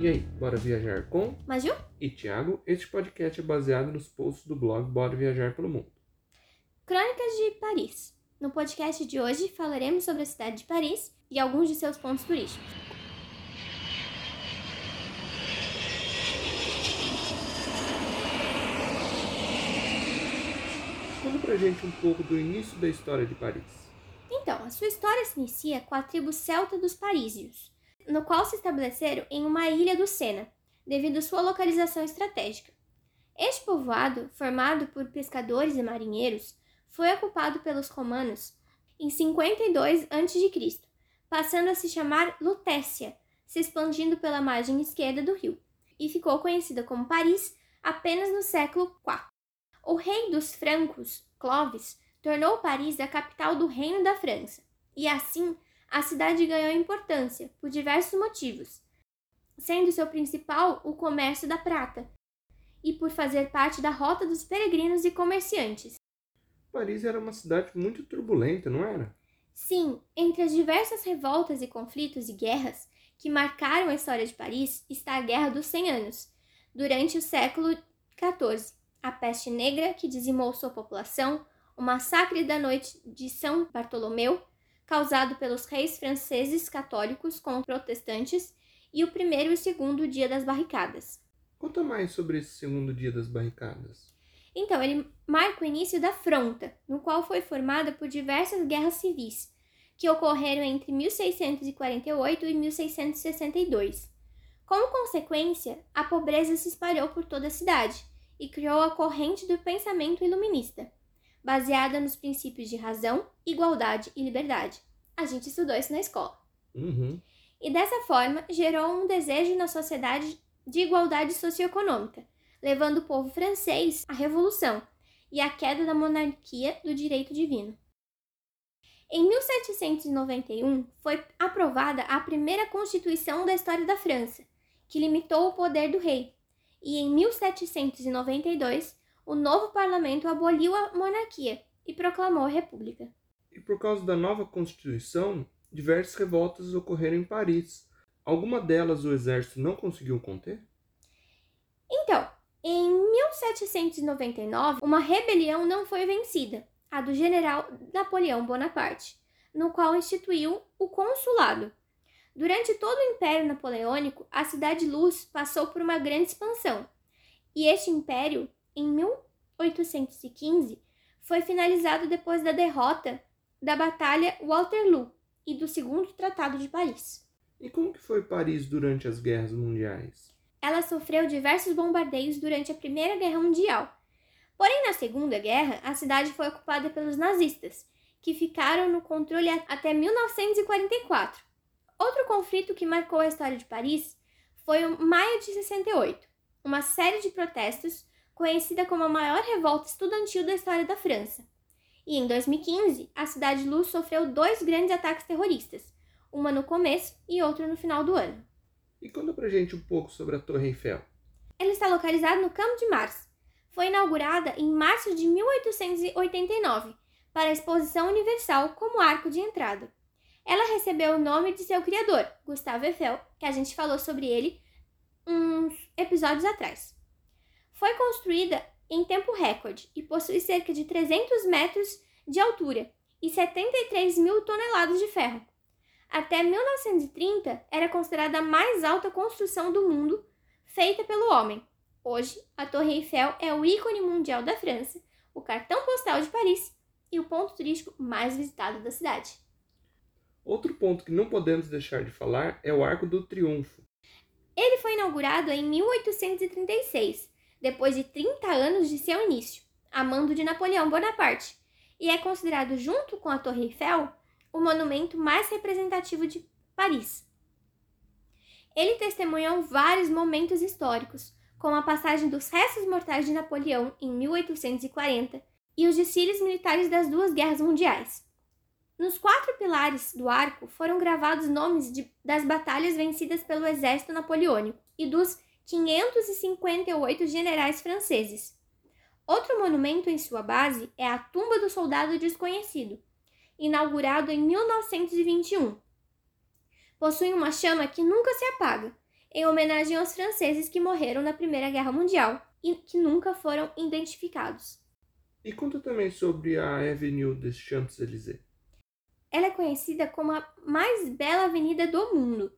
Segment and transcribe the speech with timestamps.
[0.00, 1.74] E aí, bora viajar com Maju?
[2.00, 2.62] e Thiago?
[2.66, 5.90] Este podcast é baseado nos posts do blog Bora Viajar pelo Mundo.
[6.86, 8.14] Crônicas de Paris.
[8.40, 12.24] No podcast de hoje falaremos sobre a cidade de Paris e alguns de seus pontos
[12.24, 12.64] turísticos.
[21.22, 23.88] Conta pra gente um pouco do início da história de Paris.
[24.30, 27.72] Então, a sua história se inicia com a tribo celta dos parísios,
[28.08, 30.48] no qual se estabeleceram em uma ilha do Sena,
[30.86, 32.72] devido sua localização estratégica.
[33.38, 36.56] Este povoado, formado por pescadores e marinheiros,
[36.88, 38.56] foi ocupado pelos romanos
[38.98, 40.80] em 52 a.C.,
[41.28, 45.60] passando a se chamar Lutécia, se expandindo pela margem esquerda do rio,
[46.00, 49.20] e ficou conhecida como Paris apenas no século IV.
[49.84, 54.62] O rei dos francos, Clovis, tornou Paris a capital do Reino da França,
[54.96, 55.56] e assim
[55.90, 58.82] a cidade ganhou importância por diversos motivos,
[59.58, 62.08] sendo seu principal o comércio da prata,
[62.82, 65.94] e por fazer parte da rota dos peregrinos e comerciantes.
[66.70, 69.14] Paris era uma cidade muito turbulenta, não era?
[69.54, 72.88] Sim, entre as diversas revoltas e conflitos e guerras
[73.18, 76.32] que marcaram a história de Paris está a Guerra dos Cem Anos,
[76.72, 77.76] durante o século
[78.16, 81.44] XIV, a peste negra que dizimou sua população,
[81.76, 84.40] o massacre da noite de São Bartolomeu,
[84.88, 88.54] causado pelos reis franceses católicos com protestantes,
[88.92, 91.20] e o primeiro e segundo dia das barricadas.
[91.58, 94.14] Conta mais sobre esse segundo dia das barricadas.
[94.56, 99.52] Então, ele marca o início da Fronta, no qual foi formada por diversas guerras civis,
[99.98, 104.10] que ocorreram entre 1648 e 1662.
[104.64, 108.02] Como consequência, a pobreza se espalhou por toda a cidade
[108.40, 110.90] e criou a corrente do pensamento iluminista,
[111.42, 114.80] baseada nos princípios de razão, igualdade e liberdade.
[115.16, 116.38] A gente estudou isso na escola.
[116.74, 117.20] Uhum.
[117.60, 122.26] E dessa forma gerou um desejo na sociedade de igualdade socioeconômica,
[122.62, 124.82] levando o povo francês à revolução
[125.32, 127.76] e à queda da monarquia do direito divino.
[129.10, 134.44] Em 1791 foi aprovada a primeira Constituição da história da França,
[134.86, 136.34] que limitou o poder do rei,
[136.82, 138.97] e em 1792
[139.28, 143.06] o novo parlamento aboliu a monarquia e proclamou a república.
[143.52, 147.86] E por causa da nova Constituição, diversas revoltas ocorreram em Paris.
[148.24, 150.64] Alguma delas o exército não conseguiu conter?
[151.90, 152.26] Então,
[152.64, 159.20] em 1799, uma rebelião não foi vencida, a do general Napoleão Bonaparte,
[159.54, 161.70] no qual instituiu o consulado.
[162.34, 166.88] Durante todo o Império Napoleônico, a Cidade Luz passou por uma grande expansão,
[167.54, 170.82] e este império, em 1815,
[171.20, 173.20] foi finalizado depois da derrota
[173.60, 175.12] da Batalha Waterloo
[175.46, 177.26] e do Segundo Tratado de Paris.
[177.60, 180.32] E como que foi Paris durante as guerras mundiais?
[180.62, 183.92] Ela sofreu diversos bombardeios durante a Primeira Guerra Mundial.
[184.56, 187.86] Porém, na Segunda Guerra, a cidade foi ocupada pelos nazistas,
[188.20, 191.42] que ficaram no controle até 1944.
[191.98, 194.16] Outro conflito que marcou a história de Paris
[194.64, 196.28] foi o Maio de 68,
[196.64, 198.04] uma série de protestos
[198.38, 201.44] conhecida como a maior revolta estudantil da história da França.
[202.06, 205.92] E em 2015, a Cidade Luz sofreu dois grandes ataques terroristas,
[206.32, 208.46] uma no começo e outra no final do ano.
[209.02, 211.02] E conta pra gente um pouco sobre a Torre Eiffel.
[211.58, 213.28] Ela está localizada no Campo de Mars.
[213.70, 216.94] Foi inaugurada em março de 1889
[217.32, 219.92] para a Exposição Universal como arco de entrada.
[220.46, 224.60] Ela recebeu o nome de seu criador, Gustave Eiffel, que a gente falou sobre ele
[225.26, 226.97] uns episódios atrás.
[227.78, 234.18] Foi construída em tempo recorde e possui cerca de 300 metros de altura e 73
[234.18, 235.46] mil toneladas de ferro.
[236.08, 240.26] Até 1930, era considerada a mais alta construção do mundo
[240.64, 241.62] feita pelo homem.
[242.02, 245.00] Hoje, a Torre Eiffel é o ícone mundial da França,
[245.32, 246.76] o cartão postal de Paris
[247.12, 249.38] e o ponto turístico mais visitado da cidade.
[250.44, 253.80] Outro ponto que não podemos deixar de falar é o Arco do Triunfo.
[254.56, 260.44] Ele foi inaugurado em 1836, depois de 30 anos de seu início, a mando de
[260.44, 261.56] Napoleão Bonaparte,
[262.00, 264.08] e é considerado, junto com a Torre Eiffel,
[264.52, 267.26] o monumento mais representativo de Paris.
[268.74, 275.42] Ele testemunhou vários momentos históricos, como a passagem dos restos mortais de Napoleão em 1840
[275.76, 278.24] e os desfiles militares das duas guerras mundiais.
[278.96, 284.78] Nos quatro pilares do arco foram gravados nomes de, das batalhas vencidas pelo exército napoleônico
[284.96, 285.38] e dos
[285.68, 288.58] 558 generais franceses.
[289.26, 292.98] Outro monumento em sua base é a Tumba do Soldado Desconhecido,
[293.58, 295.78] inaugurado em 1921.
[296.98, 298.96] Possui uma chama que nunca se apaga
[299.30, 304.80] em homenagem aos franceses que morreram na Primeira Guerra Mundial e que nunca foram identificados.
[305.44, 308.40] E conta também sobre a Avenue des Champs-Élysées.
[309.30, 312.57] Ela é conhecida como a mais bela avenida do mundo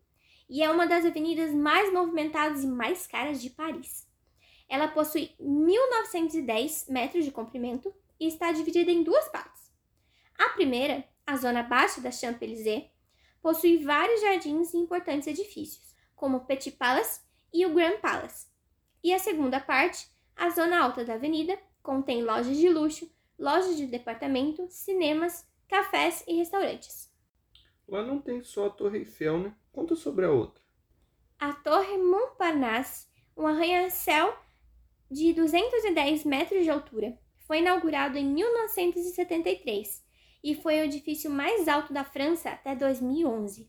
[0.51, 4.07] e é uma das avenidas mais movimentadas e mais caras de Paris.
[4.69, 9.71] Ela possui 1.910 metros de comprimento e está dividida em duas partes.
[10.37, 12.91] A primeira, a zona baixa da Champs-Élysées,
[13.41, 17.21] possui vários jardins e importantes edifícios, como o Petit Palace
[17.53, 18.49] e o Grand Palace.
[19.03, 23.87] E a segunda parte, a zona alta da avenida, contém lojas de luxo, lojas de
[23.87, 27.10] departamento, cinemas, cafés e restaurantes.
[27.91, 29.55] Lá não tem só a Torre Eiffel, né?
[29.73, 30.63] Conta sobre a outra.
[31.41, 34.33] A Torre Montparnasse, um arranha-céu
[35.11, 40.05] de 210 metros de altura, foi inaugurado em 1973
[40.45, 43.69] e foi o edifício mais alto da França até 2011.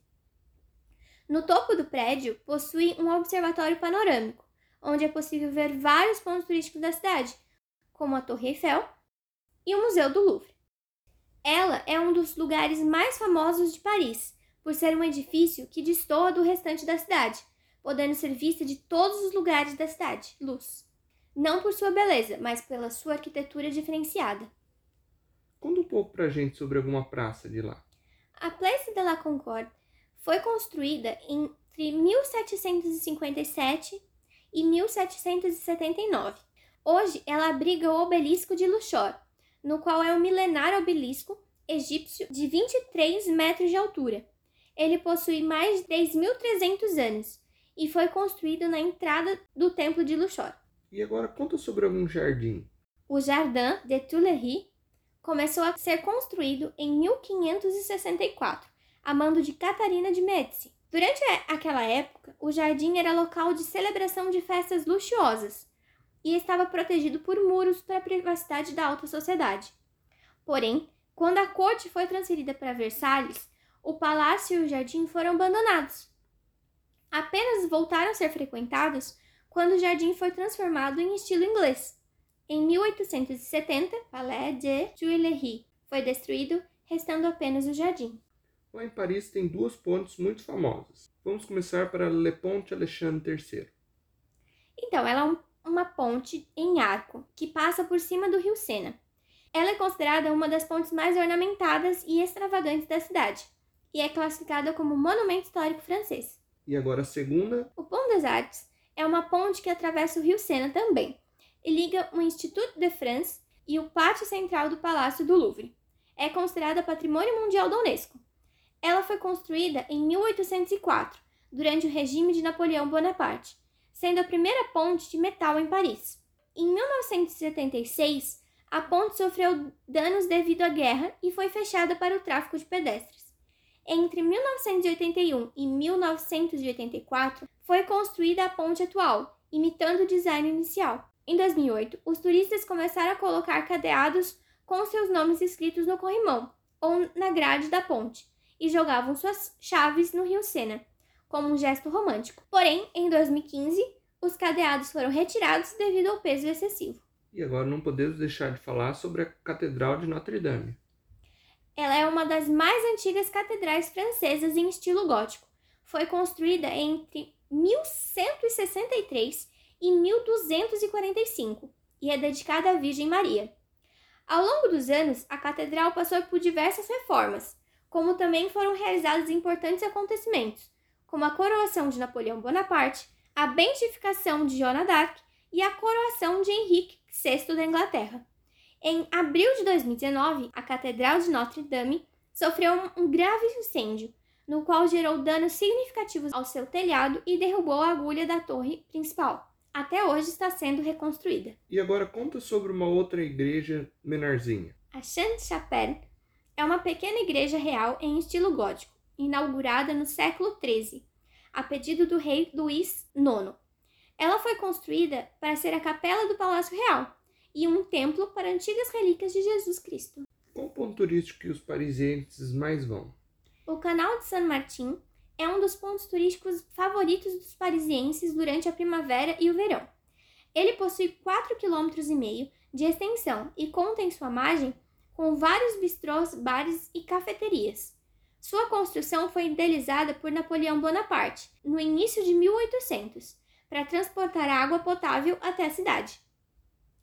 [1.27, 4.47] No topo do prédio possui um observatório panorâmico,
[4.83, 7.35] onde é possível ver vários pontos turísticos da cidade,
[7.91, 8.88] como a Torre Eiffel
[9.65, 10.50] e o Museu do Louvre.
[11.44, 16.32] Ela é um dos lugares mais famosos de Paris, por ser um edifício que destoa
[16.32, 17.44] do restante da cidade,
[17.82, 20.86] podendo ser vista de todos os lugares da cidade, luz.
[21.36, 24.50] Não por sua beleza, mas pela sua arquitetura diferenciada.
[25.60, 27.84] Conta um pouco pra gente sobre alguma praça de lá.
[28.34, 29.72] A Place de la Concorde
[30.18, 34.02] foi construída entre 1757
[34.54, 36.40] e 1779.
[36.84, 39.16] Hoje ela abriga o obelisco de Luxor,
[39.63, 41.38] no qual é um milenário obelisco
[41.68, 44.25] egípcio de 23 metros de altura.
[44.75, 47.40] Ele possui mais de 3.300 anos
[47.78, 50.54] e foi construído na entrada do templo de Luxor.
[50.92, 52.68] E agora conta sobre algum jardim.
[53.08, 54.66] O Jardin de Tuileries
[55.22, 58.69] começou a ser construído em 1564,
[59.04, 60.74] a mando de Catarina de Médici.
[60.90, 65.70] Durante aquela época, o jardim era local de celebração de festas luxuosas
[66.23, 69.73] e estava protegido por muros para a privacidade da alta sociedade.
[70.45, 73.50] Porém, quando a corte foi transferida para Versalhes,
[73.83, 76.09] o palácio e o jardim foram abandonados.
[77.09, 79.18] Apenas voltaram a ser frequentados
[79.50, 82.00] quando o jardim foi transformado em estilo inglês.
[82.47, 88.21] Em 1870, Palais de Tuileries foi destruído, restando apenas o jardim.
[88.73, 91.13] Lá em Paris tem duas pontes muito famosas.
[91.23, 93.68] Vamos começar para Le Pont Alexandre III.
[94.77, 98.94] Então, ela é um, uma ponte em arco que passa por cima do rio Sena.
[99.54, 103.46] Ela é considerada uma das pontes mais ornamentadas e extravagantes da cidade
[103.94, 106.40] e é classificada como monumento histórico francês.
[106.66, 107.72] E agora a segunda?
[107.75, 111.19] O Pont des Arcs é uma ponte que atravessa o rio Sena também
[111.64, 115.75] e liga o Institut de France e o pátio central do Palácio do Louvre.
[116.16, 118.19] É considerada Patrimônio Mundial da Unesco.
[118.81, 121.19] Ela foi construída em 1804,
[121.52, 123.57] durante o regime de Napoleão Bonaparte,
[124.01, 126.19] sendo a primeira ponte de metal em Paris.
[126.56, 132.57] Em 1976, a ponte sofreu danos devido à guerra e foi fechada para o tráfego
[132.57, 133.31] de pedestres.
[133.88, 141.07] Entre 1981 e 1984, foi construída a ponte atual, imitando o design inicial.
[141.27, 146.51] Em 2008, os turistas começaram a colocar cadeados com seus nomes escritos no corrimão
[146.81, 148.28] ou na grade da ponte
[148.59, 150.83] e jogavam suas chaves no rio Sena,
[151.31, 152.44] como um gesto romântico.
[152.52, 153.81] Porém, em 2015,
[154.21, 157.02] os cadeados foram retirados devido ao peso excessivo.
[157.33, 160.78] E agora não podemos deixar de falar sobre a Catedral de Notre Dame.
[161.76, 165.47] Ela é uma das mais antigas catedrais francesas em estilo gótico.
[165.85, 169.50] Foi construída entre 1163
[169.81, 173.54] e 1245 e é dedicada à Virgem Maria.
[174.28, 177.57] Ao longo dos anos, a catedral passou por diversas reformas,
[177.90, 180.70] como também foram realizados importantes acontecimentos,
[181.11, 185.19] como a coroação de Napoleão Bonaparte, a beatificação de Joana d'Arc
[185.51, 188.25] e a coroação de Henrique VI da Inglaterra.
[188.81, 194.13] Em abril de 2019, a Catedral de Notre Dame sofreu um grave incêndio,
[194.47, 199.53] no qual gerou danos significativos ao seu telhado e derrubou a agulha da torre principal.
[199.73, 201.56] Até hoje está sendo reconstruída.
[201.69, 204.73] E agora conta sobre uma outra igreja menorzinha.
[204.94, 206.01] A Sainte-Chapelle
[206.56, 208.94] é uma pequena igreja real em estilo gótico,
[209.25, 211.06] inaugurada no século XIII,
[211.54, 213.54] a pedido do rei Luís IX.
[214.18, 217.16] Ela foi construída para ser a capela do Palácio Real
[217.54, 220.23] e um templo para antigas relíquias de Jesus Cristo.
[220.54, 223.13] Qual ponto turístico que os parisienses mais vão?
[223.66, 224.97] O Canal de Saint Martin
[225.37, 229.87] é um dos pontos turísticos favoritos dos parisienses durante a primavera e o verão.
[230.54, 234.73] Ele possui 4,5 km de extensão e conta em sua margem
[235.13, 237.95] com vários bistrôs, bares e cafeterias.
[238.42, 243.38] Sua construção foi idealizada por Napoleão Bonaparte no início de 1800
[243.69, 246.19] para transportar água potável até a cidade.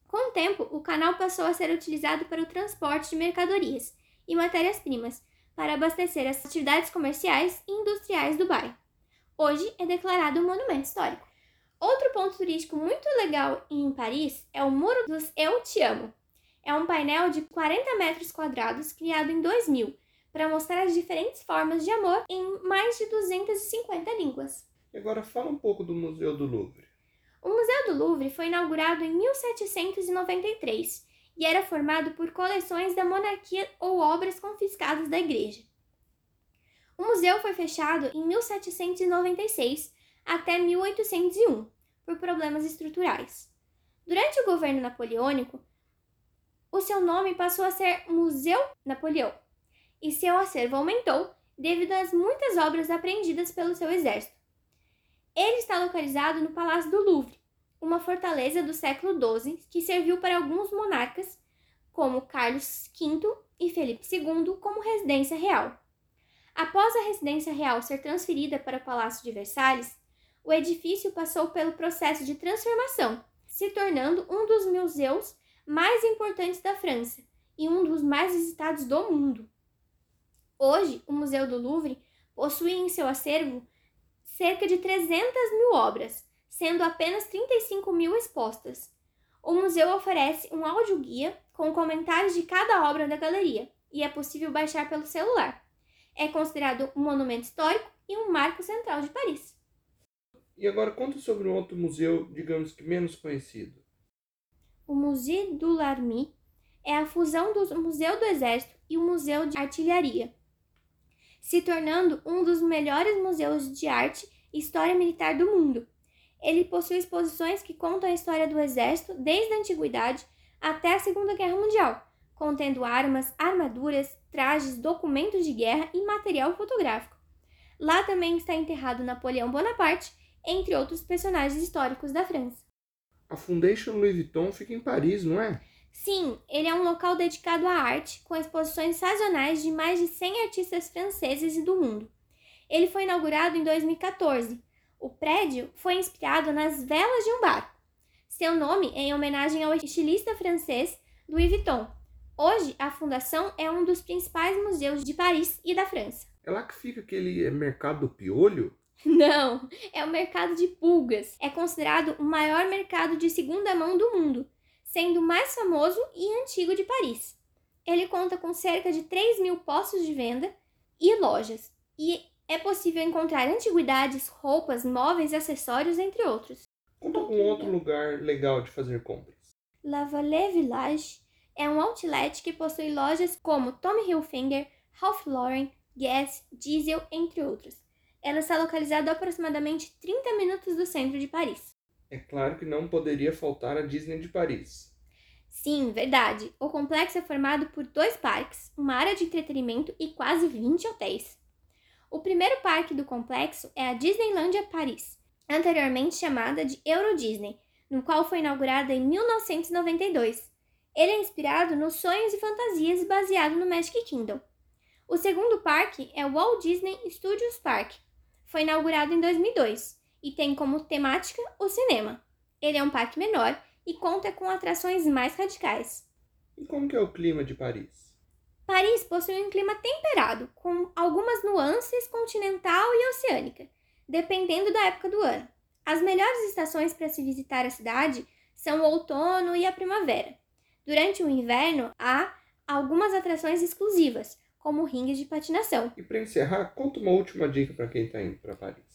[0.09, 4.35] Com o tempo, o canal passou a ser utilizado para o transporte de mercadorias e
[4.35, 5.23] matérias-primas
[5.55, 8.77] para abastecer as atividades comerciais e industriais do bairro.
[9.37, 11.25] Hoje é declarado um monumento histórico.
[11.79, 16.13] Outro ponto turístico muito legal em Paris é o Muro dos Eu Te Amo.
[16.65, 19.97] É um painel de 40 metros quadrados criado em 2000
[20.33, 24.67] para mostrar as diferentes formas de amor em mais de 250 línguas.
[24.93, 26.87] E agora fala um pouco do Museu do Louvre.
[27.43, 31.07] O Museu do Louvre foi inaugurado em 1793
[31.37, 35.63] e era formado por coleções da monarquia ou obras confiscadas da igreja.
[36.97, 39.95] O museu foi fechado em 1796
[40.25, 41.71] até 1801
[42.05, 43.49] por problemas estruturais.
[44.05, 45.61] Durante o governo napoleônico,
[46.73, 49.33] o seu nome passou a ser Museu Napoleão
[50.01, 54.37] e seu acervo aumentou devido às muitas obras apreendidas pelo seu exército.
[55.35, 57.39] Ele está localizado no Palácio do Louvre,
[57.81, 61.39] uma fortaleza do século XII que serviu para alguns monarcas,
[61.93, 65.77] como Carlos V e Felipe II, como residência real.
[66.55, 69.97] Após a residência real ser transferida para o Palácio de Versalhes,
[70.43, 75.37] o edifício passou pelo processo de transformação, se tornando um dos museus
[75.67, 77.23] mais importantes da França
[77.57, 79.49] e um dos mais visitados do mundo.
[80.59, 82.03] Hoje, o Museu do Louvre
[82.35, 83.65] possui em seu acervo
[84.25, 85.09] cerca de 300
[85.53, 88.93] mil obras, sendo apenas 35 mil expostas.
[89.43, 94.51] O museu oferece um áudio-guia com comentários de cada obra da galeria e é possível
[94.51, 95.65] baixar pelo celular.
[96.15, 99.57] É considerado um monumento histórico e um marco central de Paris.
[100.57, 103.81] E agora conta sobre um outro museu, digamos que menos conhecido.
[104.87, 106.35] O Musée du Larmy
[106.85, 110.35] é a fusão do Museu do Exército e o Museu de Artilharia,
[111.41, 115.87] se tornando um dos melhores museus de arte e história militar do mundo.
[116.43, 120.25] Ele possui exposições que contam a história do Exército desde a Antiguidade
[120.61, 127.17] até a Segunda Guerra Mundial, contendo armas, armaduras, trajes, documentos de guerra e material fotográfico.
[127.79, 130.13] Lá também está enterrado Napoleão Bonaparte,
[130.47, 132.63] entre outros personagens históricos da França.
[133.29, 135.61] A Foundation Louis Vuitton fica em Paris, não é?
[135.93, 140.45] Sim, ele é um local dedicado à arte, com exposições sazonais de mais de 100
[140.45, 142.11] artistas franceses e do mundo.
[142.71, 144.63] Ele foi inaugurado em 2014.
[145.01, 147.75] O prédio foi inspirado nas velas de um barco.
[148.29, 151.89] Seu nome é em homenagem ao estilista francês Louis Vuitton.
[152.37, 156.27] Hoje, a fundação é um dos principais museus de Paris e da França.
[156.45, 158.77] É lá que fica aquele mercado do piolho?
[159.05, 161.37] Não, é o mercado de pulgas.
[161.41, 164.49] É considerado o maior mercado de segunda mão do mundo
[164.89, 167.39] sendo o mais famoso e antigo de Paris.
[167.87, 170.53] Ele conta com cerca de 3 mil postos de venda
[171.01, 176.71] e lojas, e é possível encontrar antiguidades, roupas, móveis e acessórios, entre outros.
[176.99, 179.37] Conta com outro lugar legal de fazer compras.
[179.85, 181.21] La Vallée Village
[181.55, 187.77] é um outlet que possui lojas como Tommy Hilfiger, Ralph Lauren, Guess, Diesel, entre outros.
[188.23, 191.78] Ela está localizada a aproximadamente 30 minutos do centro de Paris.
[192.11, 194.97] É claro que não poderia faltar a Disney de Paris.
[195.51, 196.55] Sim, verdade.
[196.59, 201.39] O complexo é formado por dois parques, uma área de entretenimento e quase 20 hotéis.
[202.11, 207.59] O primeiro parque do complexo é a Disneylandia Paris, anteriormente chamada de Euro Disney,
[207.91, 210.51] no qual foi inaugurada em 1992.
[210.97, 214.41] Ele é inspirado nos sonhos e fantasias baseado no Magic Kingdom.
[215.07, 217.93] O segundo parque é o Walt Disney Studios Park.
[218.47, 222.23] Foi inaugurado em 2002 e tem como temática o cinema.
[222.61, 226.07] Ele é um parque menor e conta com atrações mais radicais.
[226.57, 228.09] E como que é o clima de Paris?
[228.67, 233.67] Paris possui um clima temperado, com algumas nuances continental e oceânica,
[234.07, 235.49] dependendo da época do ano.
[235.87, 240.37] As melhores estações para se visitar a cidade são o outono e a primavera.
[240.87, 242.35] Durante o inverno, há
[242.67, 245.91] algumas atrações exclusivas, como ringues de patinação.
[245.97, 248.88] E para encerrar, conta uma última dica para quem está indo para Paris.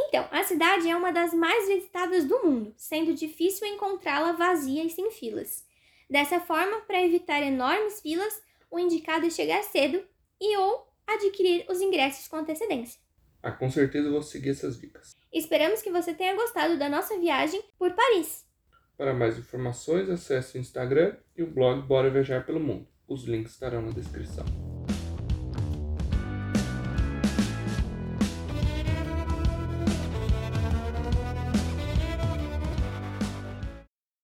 [0.00, 4.90] Então, a cidade é uma das mais visitadas do mundo, sendo difícil encontrá-la vazia e
[4.90, 5.64] sem filas.
[6.08, 8.40] Dessa forma, para evitar enormes filas,
[8.70, 10.00] o indicado é chegar cedo
[10.40, 13.00] e ou adquirir os ingressos com antecedência.
[13.42, 15.16] Ah, com certeza vou seguir essas dicas.
[15.32, 18.46] Esperamos que você tenha gostado da nossa viagem por Paris.
[18.96, 22.86] Para mais informações, acesse o Instagram e o blog Bora Viajar pelo Mundo.
[23.06, 24.67] Os links estarão na descrição.